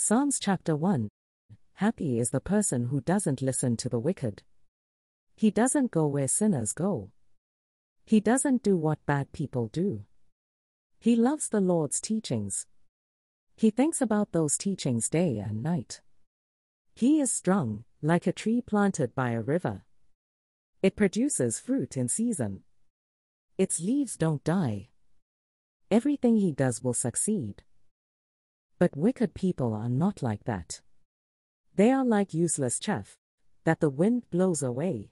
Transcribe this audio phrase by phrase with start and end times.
[0.00, 1.08] Psalms chapter 1
[1.72, 4.44] Happy is the person who doesn't listen to the wicked.
[5.34, 7.10] He doesn't go where sinners go.
[8.04, 10.04] He doesn't do what bad people do.
[11.00, 12.64] He loves the Lord's teachings.
[13.56, 16.00] He thinks about those teachings day and night.
[16.94, 19.82] He is strong, like a tree planted by a river.
[20.80, 22.62] It produces fruit in season.
[23.58, 24.90] Its leaves don't die.
[25.90, 27.64] Everything he does will succeed.
[28.78, 30.80] But wicked people are not like that.
[31.74, 33.16] They are like useless chaff
[33.64, 35.10] that the wind blows away.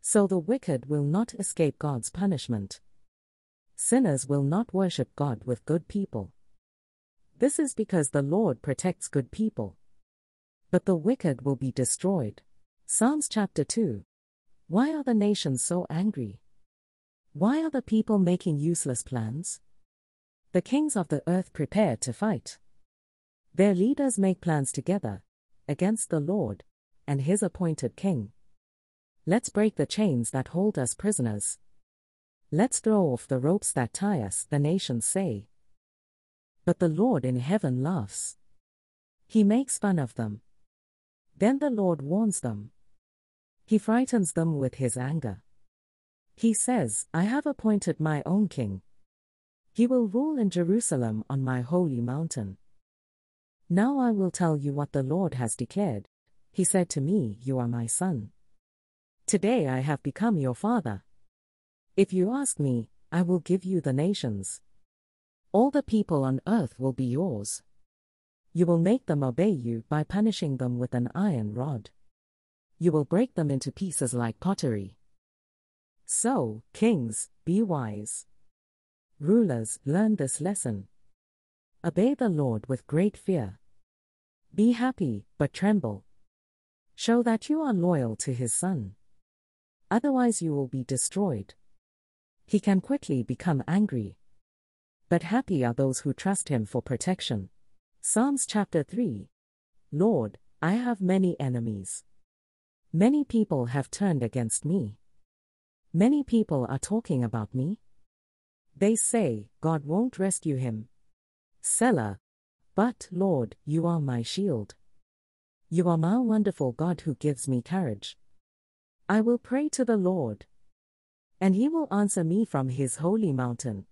[0.00, 2.80] So the wicked will not escape God's punishment.
[3.76, 6.32] Sinners will not worship God with good people.
[7.38, 9.76] This is because the Lord protects good people.
[10.70, 12.42] But the wicked will be destroyed.
[12.86, 14.04] Psalms chapter 2.
[14.68, 16.40] Why are the nations so angry?
[17.32, 19.60] Why are the people making useless plans?
[20.52, 22.58] The kings of the earth prepare to fight.
[23.54, 25.22] Their leaders make plans together
[25.68, 26.64] against the Lord
[27.06, 28.32] and his appointed king.
[29.26, 31.58] Let's break the chains that hold us prisoners.
[32.50, 35.46] Let's throw off the ropes that tie us, the nations say.
[36.64, 38.36] But the Lord in heaven laughs.
[39.26, 40.40] He makes fun of them.
[41.36, 42.70] Then the Lord warns them.
[43.66, 45.42] He frightens them with his anger.
[46.36, 48.82] He says, I have appointed my own king.
[49.72, 52.58] He will rule in Jerusalem on my holy mountain.
[53.74, 56.06] Now I will tell you what the Lord has declared.
[56.52, 58.28] He said to me, You are my son.
[59.26, 61.04] Today I have become your father.
[61.96, 64.60] If you ask me, I will give you the nations.
[65.52, 67.62] All the people on earth will be yours.
[68.52, 71.88] You will make them obey you by punishing them with an iron rod.
[72.78, 74.98] You will break them into pieces like pottery.
[76.04, 78.26] So, kings, be wise.
[79.18, 80.88] Rulers, learn this lesson.
[81.82, 83.60] Obey the Lord with great fear.
[84.54, 86.04] Be happy, but tremble.
[86.94, 88.96] Show that you are loyal to his son.
[89.90, 91.54] Otherwise, you will be destroyed.
[92.44, 94.18] He can quickly become angry.
[95.08, 97.48] But happy are those who trust him for protection.
[98.02, 99.30] Psalms chapter 3
[99.90, 102.04] Lord, I have many enemies.
[102.92, 104.98] Many people have turned against me.
[105.94, 107.80] Many people are talking about me.
[108.76, 110.88] They say, God won't rescue him.
[111.62, 112.18] Selah,
[112.74, 114.74] but, Lord, you are my shield.
[115.68, 118.16] You are my wonderful God who gives me courage.
[119.08, 120.46] I will pray to the Lord.
[121.40, 123.86] And he will answer me from his holy mountain.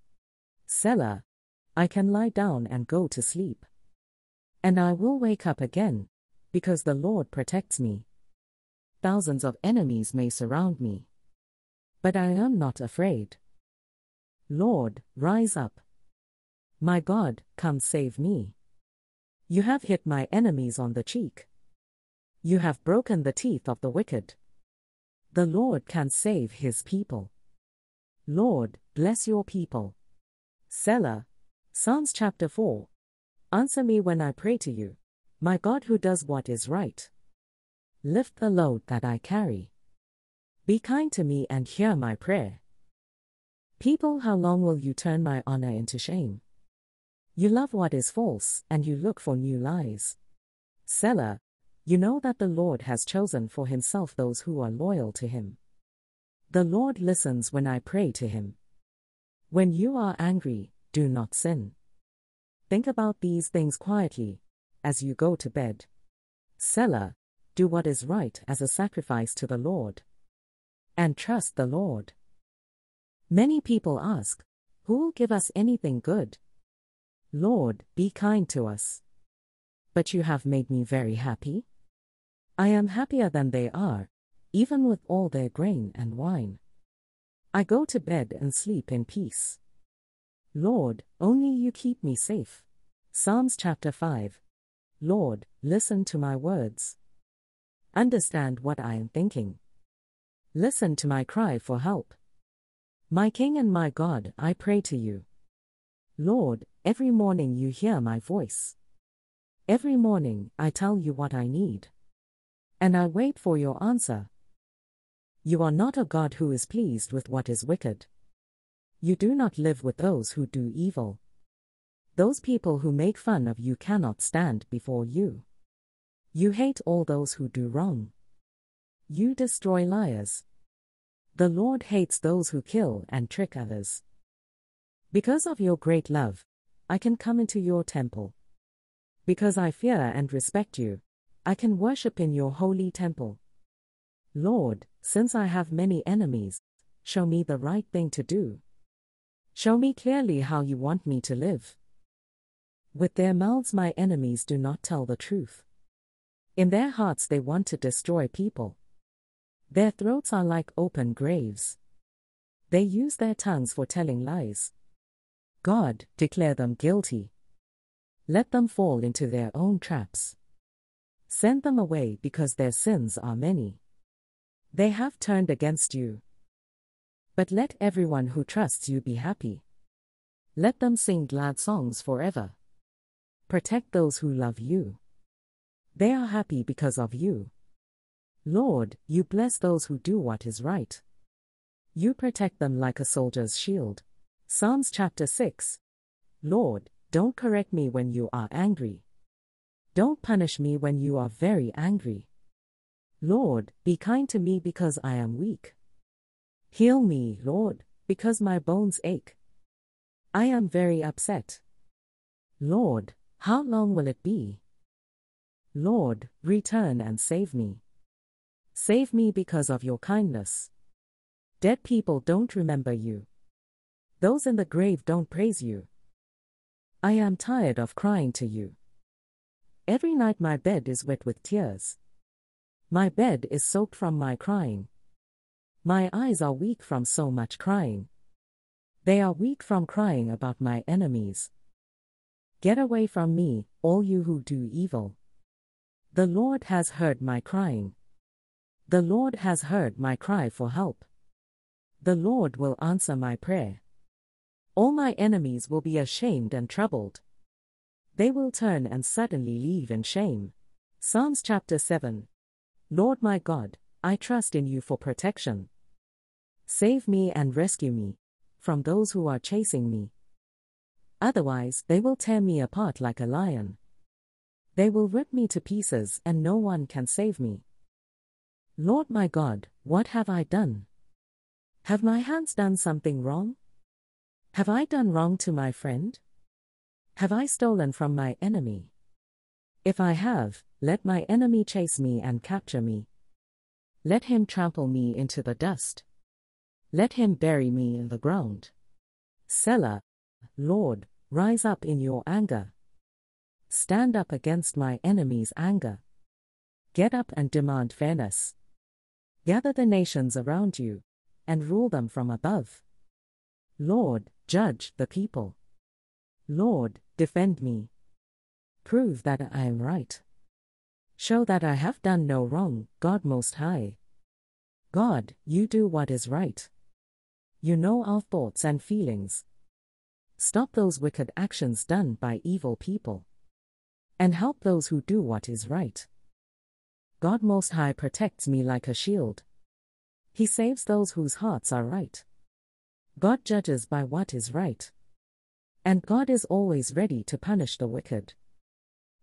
[0.66, 1.24] Selah.
[1.76, 3.64] I can lie down and go to sleep.
[4.62, 6.08] And I will wake up again,
[6.52, 8.04] because the Lord protects me.
[9.02, 11.06] Thousands of enemies may surround me.
[12.02, 13.36] But I am not afraid.
[14.48, 15.80] Lord, rise up.
[16.80, 18.54] My God, come save me.
[19.52, 21.48] You have hit my enemies on the cheek.
[22.40, 24.34] You have broken the teeth of the wicked.
[25.32, 27.32] The Lord can save his people.
[28.28, 29.96] Lord, bless your people.
[30.68, 31.26] Selah.
[31.72, 32.86] Psalms chapter 4.
[33.52, 34.94] Answer me when I pray to you,
[35.40, 37.10] my God who does what is right.
[38.04, 39.72] Lift the load that I carry.
[40.64, 42.60] Be kind to me and hear my prayer.
[43.80, 46.40] People, how long will you turn my honor into shame?
[47.40, 50.18] You love what is false, and you look for new lies.
[50.84, 51.40] Selah,
[51.86, 55.56] you know that the Lord has chosen for himself those who are loyal to him.
[56.50, 58.56] The Lord listens when I pray to him.
[59.48, 61.72] When you are angry, do not sin.
[62.68, 64.42] Think about these things quietly,
[64.84, 65.86] as you go to bed.
[66.58, 67.14] Selah,
[67.54, 70.02] do what is right as a sacrifice to the Lord.
[70.94, 72.12] And trust the Lord.
[73.30, 74.44] Many people ask,
[74.84, 76.36] Who will give us anything good?
[77.32, 79.02] Lord, be kind to us.
[79.94, 81.64] But you have made me very happy.
[82.58, 84.08] I am happier than they are,
[84.52, 86.58] even with all their grain and wine.
[87.54, 89.58] I go to bed and sleep in peace.
[90.54, 92.62] Lord, only you keep me safe.
[93.12, 94.40] Psalms chapter 5.
[95.00, 96.96] Lord, listen to my words.
[97.94, 99.58] Understand what I am thinking.
[100.54, 102.12] Listen to my cry for help.
[103.08, 105.24] My King and my God, I pray to you.
[106.18, 108.74] Lord, every morning you hear my voice.
[109.68, 111.88] Every morning I tell you what I need.
[112.80, 114.30] And I wait for your answer.
[115.44, 118.06] You are not a God who is pleased with what is wicked.
[119.02, 121.18] You do not live with those who do evil.
[122.16, 125.42] Those people who make fun of you cannot stand before you.
[126.32, 128.12] You hate all those who do wrong.
[129.06, 130.44] You destroy liars.
[131.36, 134.02] The Lord hates those who kill and trick others.
[135.12, 136.46] Because of your great love,
[136.90, 138.34] I can come into your temple.
[139.24, 141.00] Because I fear and respect you,
[141.46, 143.38] I can worship in your holy temple.
[144.34, 146.62] Lord, since I have many enemies,
[147.04, 148.58] show me the right thing to do.
[149.54, 151.76] Show me clearly how you want me to live.
[152.92, 155.62] With their mouths, my enemies do not tell the truth.
[156.56, 158.76] In their hearts, they want to destroy people.
[159.70, 161.78] Their throats are like open graves.
[162.70, 164.72] They use their tongues for telling lies.
[165.62, 167.32] God, declare them guilty.
[168.26, 170.36] Let them fall into their own traps.
[171.28, 173.80] Send them away because their sins are many.
[174.72, 176.22] They have turned against you.
[177.36, 179.62] But let everyone who trusts you be happy.
[180.56, 182.52] Let them sing glad songs forever.
[183.48, 184.98] Protect those who love you.
[185.94, 187.50] They are happy because of you.
[188.46, 191.02] Lord, you bless those who do what is right.
[191.94, 194.02] You protect them like a soldier's shield.
[194.52, 195.78] Psalms chapter 6.
[196.42, 199.04] Lord, don't correct me when you are angry.
[199.94, 202.26] Don't punish me when you are very angry.
[203.22, 205.76] Lord, be kind to me because I am weak.
[206.68, 209.36] Heal me, Lord, because my bones ache.
[210.34, 211.60] I am very upset.
[212.60, 214.58] Lord, how long will it be?
[215.76, 217.82] Lord, return and save me.
[218.74, 220.70] Save me because of your kindness.
[221.60, 223.28] Dead people don't remember you.
[224.20, 225.86] Those in the grave don't praise you.
[227.02, 228.76] I am tired of crying to you.
[229.88, 231.96] Every night my bed is wet with tears.
[232.90, 234.88] My bed is soaked from my crying.
[235.84, 238.08] My eyes are weak from so much crying.
[239.06, 241.50] They are weak from crying about my enemies.
[242.60, 245.16] Get away from me, all you who do evil.
[246.12, 247.94] The Lord has heard my crying.
[248.86, 251.06] The Lord has heard my cry for help.
[252.02, 253.79] The Lord will answer my prayer.
[254.74, 257.20] All my enemies will be ashamed and troubled.
[258.16, 260.52] They will turn and suddenly leave in shame.
[261.00, 262.28] Psalms chapter 7.
[262.90, 265.68] Lord my God, I trust in you for protection.
[266.66, 268.16] Save me and rescue me
[268.60, 270.10] from those who are chasing me.
[271.20, 273.76] Otherwise, they will tear me apart like a lion.
[274.76, 277.62] They will rip me to pieces, and no one can save me.
[278.78, 280.86] Lord my God, what have I done?
[281.84, 283.56] Have my hands done something wrong?
[284.54, 286.18] Have I done wrong to my friend?
[287.18, 288.90] Have I stolen from my enemy?
[289.84, 293.06] If I have, let my enemy chase me and capture me.
[294.04, 296.02] Let him trample me into the dust.
[296.92, 298.70] Let him bury me in the ground.
[299.46, 300.00] Selah,
[300.58, 302.72] Lord, rise up in your anger.
[303.68, 306.00] Stand up against my enemy's anger.
[306.92, 308.56] Get up and demand fairness.
[309.46, 311.02] Gather the nations around you,
[311.46, 312.82] and rule them from above.
[313.82, 315.56] Lord, judge the people.
[316.46, 317.88] Lord, defend me.
[318.84, 320.20] Prove that I am right.
[321.16, 323.96] Show that I have done no wrong, God Most High.
[324.92, 326.68] God, you do what is right.
[327.62, 329.46] You know our thoughts and feelings.
[330.36, 333.24] Stop those wicked actions done by evil people.
[334.18, 336.06] And help those who do what is right.
[337.18, 339.42] God Most High protects me like a shield.
[340.34, 342.22] He saves those whose hearts are right.
[343.20, 344.90] God judges by what is right.
[345.84, 348.32] And God is always ready to punish the wicked.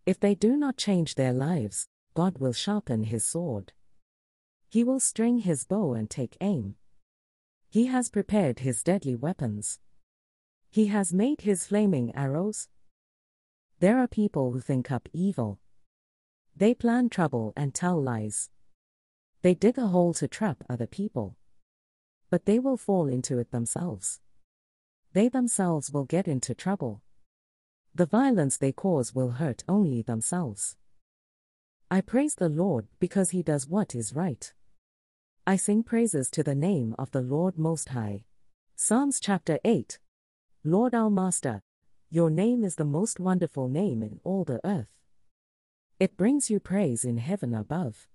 [0.05, 3.73] If they do not change their lives, God will sharpen his sword.
[4.69, 6.75] He will string his bow and take aim.
[7.71, 9.80] He has prepared his deadly weapons.
[10.69, 12.68] He has made his flaming arrows.
[13.80, 15.59] There are people who think up evil.
[16.56, 18.51] They plan trouble and tell lies.
[19.42, 21.36] They dig a hole to trap other people.
[22.30, 24.19] But they will fall into it themselves.
[25.14, 27.02] They themselves will get into trouble.
[27.96, 30.76] The violence they cause will hurt only themselves.
[31.90, 34.54] I praise the Lord because he does what is right.
[35.46, 38.26] I sing praises to the name of the Lord Most High.
[38.76, 39.98] Psalms chapter 8.
[40.66, 41.62] Lord our Master,
[42.10, 44.90] your name is the most wonderful name in all the earth.
[46.00, 48.07] It brings you praise in heaven above.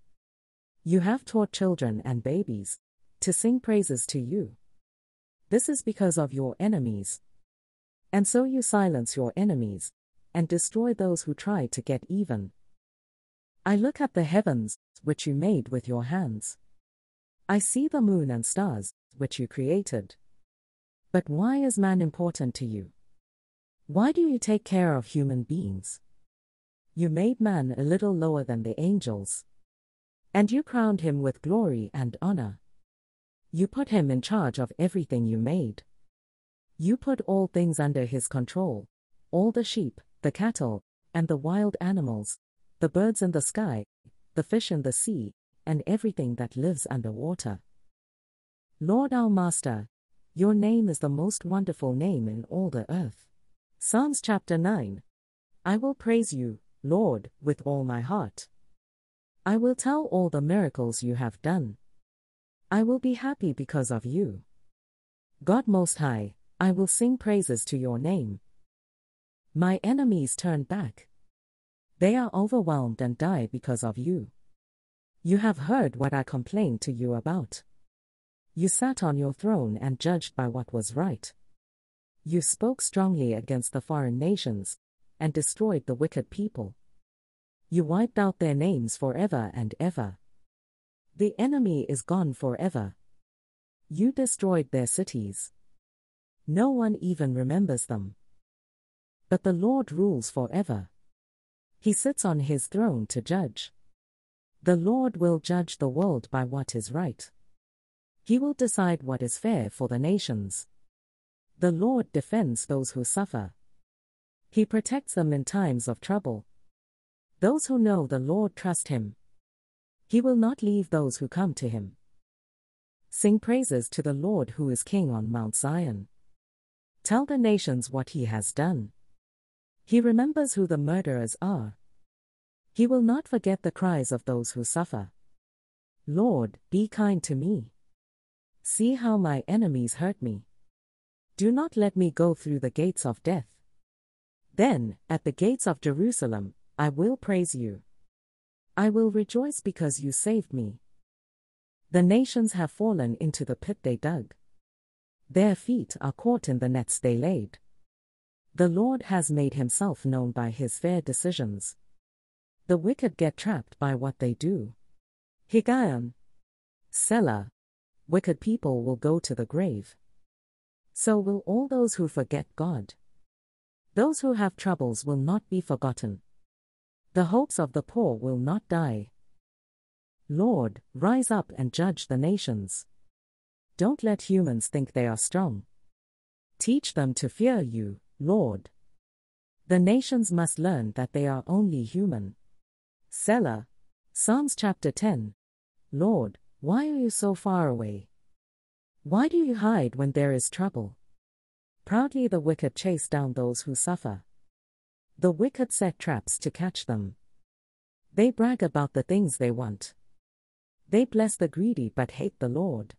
[0.84, 2.78] You have taught children and babies
[3.22, 4.56] to sing praises to you.
[5.48, 7.20] This is because of your enemies.
[8.12, 9.92] And so you silence your enemies
[10.34, 12.52] and destroy those who try to get even.
[13.64, 16.58] I look at the heavens, which you made with your hands.
[17.48, 20.16] I see the moon and stars, which you created.
[21.12, 22.90] But why is man important to you?
[23.86, 26.00] Why do you take care of human beings?
[26.94, 29.44] You made man a little lower than the angels.
[30.34, 32.58] And you crowned him with glory and honor.
[33.54, 35.82] You put him in charge of everything you made.
[36.78, 38.88] You put all things under his control
[39.30, 40.82] all the sheep, the cattle,
[41.14, 42.38] and the wild animals,
[42.80, 43.84] the birds in the sky,
[44.34, 45.32] the fish in the sea,
[45.66, 47.60] and everything that lives under water.
[48.78, 49.88] Lord our Master,
[50.34, 53.26] your name is the most wonderful name in all the earth.
[53.78, 55.02] Psalms chapter 9.
[55.64, 58.48] I will praise you, Lord, with all my heart.
[59.46, 61.76] I will tell all the miracles you have done.
[62.72, 64.44] I will be happy because of you.
[65.44, 68.40] God Most High, I will sing praises to your name.
[69.54, 71.06] My enemies turn back.
[71.98, 74.30] They are overwhelmed and die because of you.
[75.22, 77.62] You have heard what I complained to you about.
[78.54, 81.30] You sat on your throne and judged by what was right.
[82.24, 84.78] You spoke strongly against the foreign nations
[85.20, 86.74] and destroyed the wicked people.
[87.68, 90.16] You wiped out their names forever and ever.
[91.14, 92.96] The enemy is gone forever.
[93.88, 95.52] You destroyed their cities.
[96.46, 98.14] No one even remembers them.
[99.28, 100.88] But the Lord rules forever.
[101.78, 103.72] He sits on his throne to judge.
[104.62, 107.30] The Lord will judge the world by what is right.
[108.24, 110.68] He will decide what is fair for the nations.
[111.58, 113.52] The Lord defends those who suffer.
[114.50, 116.46] He protects them in times of trouble.
[117.40, 119.16] Those who know the Lord trust him.
[120.12, 121.96] He will not leave those who come to him.
[123.08, 126.06] Sing praises to the Lord who is King on Mount Zion.
[127.02, 128.92] Tell the nations what he has done.
[129.86, 131.78] He remembers who the murderers are.
[132.74, 135.12] He will not forget the cries of those who suffer.
[136.06, 137.70] Lord, be kind to me.
[138.62, 140.44] See how my enemies hurt me.
[141.38, 143.46] Do not let me go through the gates of death.
[144.54, 147.80] Then, at the gates of Jerusalem, I will praise you.
[148.76, 150.80] I will rejoice because you saved me.
[151.90, 154.32] The nations have fallen into the pit they dug.
[155.28, 157.58] Their feet are caught in the nets they laid.
[158.54, 161.76] The Lord has made himself known by his fair decisions.
[162.66, 164.72] The wicked get trapped by what they do.
[165.50, 166.12] Higgaion.
[166.90, 167.48] Selah.
[168.08, 169.96] Wicked people will go to the grave.
[170.94, 172.94] So will all those who forget God.
[173.94, 176.20] Those who have troubles will not be forgotten.
[177.14, 179.10] The hopes of the poor will not die.
[180.28, 182.86] Lord, rise up and judge the nations.
[183.76, 185.64] Don't let humans think they are strong.
[186.58, 188.70] Teach them to fear you, Lord.
[189.66, 192.34] The nations must learn that they are only human.
[193.10, 193.66] Selah.
[194.14, 195.34] Psalms chapter 10.
[195.90, 198.08] Lord, why are you so far away?
[199.02, 200.96] Why do you hide when there is trouble?
[201.84, 204.22] Proudly the wicked chase down those who suffer.
[205.22, 207.14] The wicked set traps to catch them.
[208.12, 209.94] They brag about the things they want.
[210.88, 212.96] They bless the greedy but hate the Lord.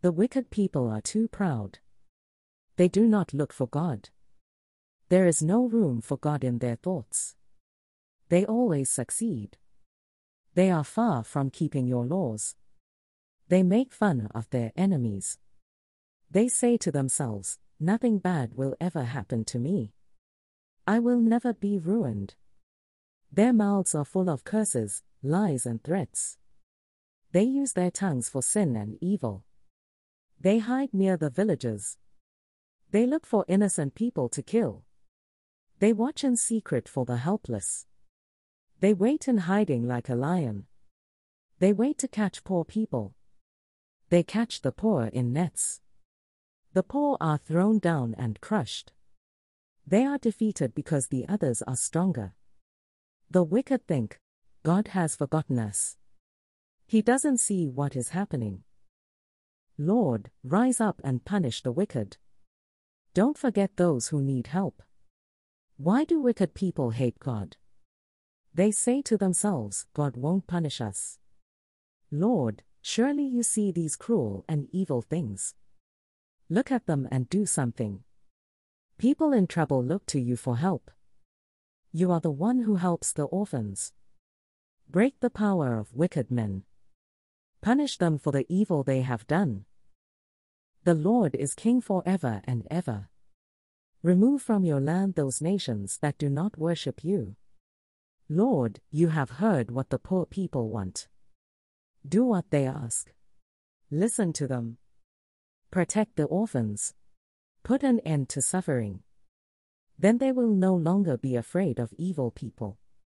[0.00, 1.80] The wicked people are too proud.
[2.76, 4.08] They do not look for God.
[5.10, 7.36] There is no room for God in their thoughts.
[8.30, 9.58] They always succeed.
[10.54, 12.54] They are far from keeping your laws.
[13.48, 15.36] They make fun of their enemies.
[16.30, 19.92] They say to themselves, Nothing bad will ever happen to me.
[20.88, 22.36] I will never be ruined.
[23.32, 26.38] Their mouths are full of curses, lies, and threats.
[27.32, 29.44] They use their tongues for sin and evil.
[30.40, 31.98] They hide near the villages.
[32.92, 34.84] They look for innocent people to kill.
[35.80, 37.86] They watch in secret for the helpless.
[38.80, 40.66] They wait in hiding like a lion.
[41.58, 43.14] They wait to catch poor people.
[44.08, 45.80] They catch the poor in nets.
[46.74, 48.92] The poor are thrown down and crushed.
[49.86, 52.34] They are defeated because the others are stronger.
[53.30, 54.18] The wicked think,
[54.64, 55.96] God has forgotten us.
[56.86, 58.64] He doesn't see what is happening.
[59.78, 62.16] Lord, rise up and punish the wicked.
[63.14, 64.82] Don't forget those who need help.
[65.76, 67.56] Why do wicked people hate God?
[68.54, 71.18] They say to themselves, God won't punish us.
[72.10, 75.54] Lord, surely you see these cruel and evil things.
[76.48, 78.02] Look at them and do something.
[78.98, 80.90] People in trouble look to you for help.
[81.92, 83.92] You are the one who helps the orphans.
[84.88, 86.62] Break the power of wicked men.
[87.60, 89.66] Punish them for the evil they have done.
[90.84, 93.10] The Lord is king forever and ever.
[94.02, 97.36] Remove from your land those nations that do not worship you.
[98.30, 101.08] Lord, you have heard what the poor people want.
[102.08, 103.12] Do what they ask.
[103.90, 104.78] Listen to them.
[105.70, 106.94] Protect the orphans.
[107.66, 109.00] Put an end to suffering.
[109.98, 112.78] Then they will no longer be afraid of evil people.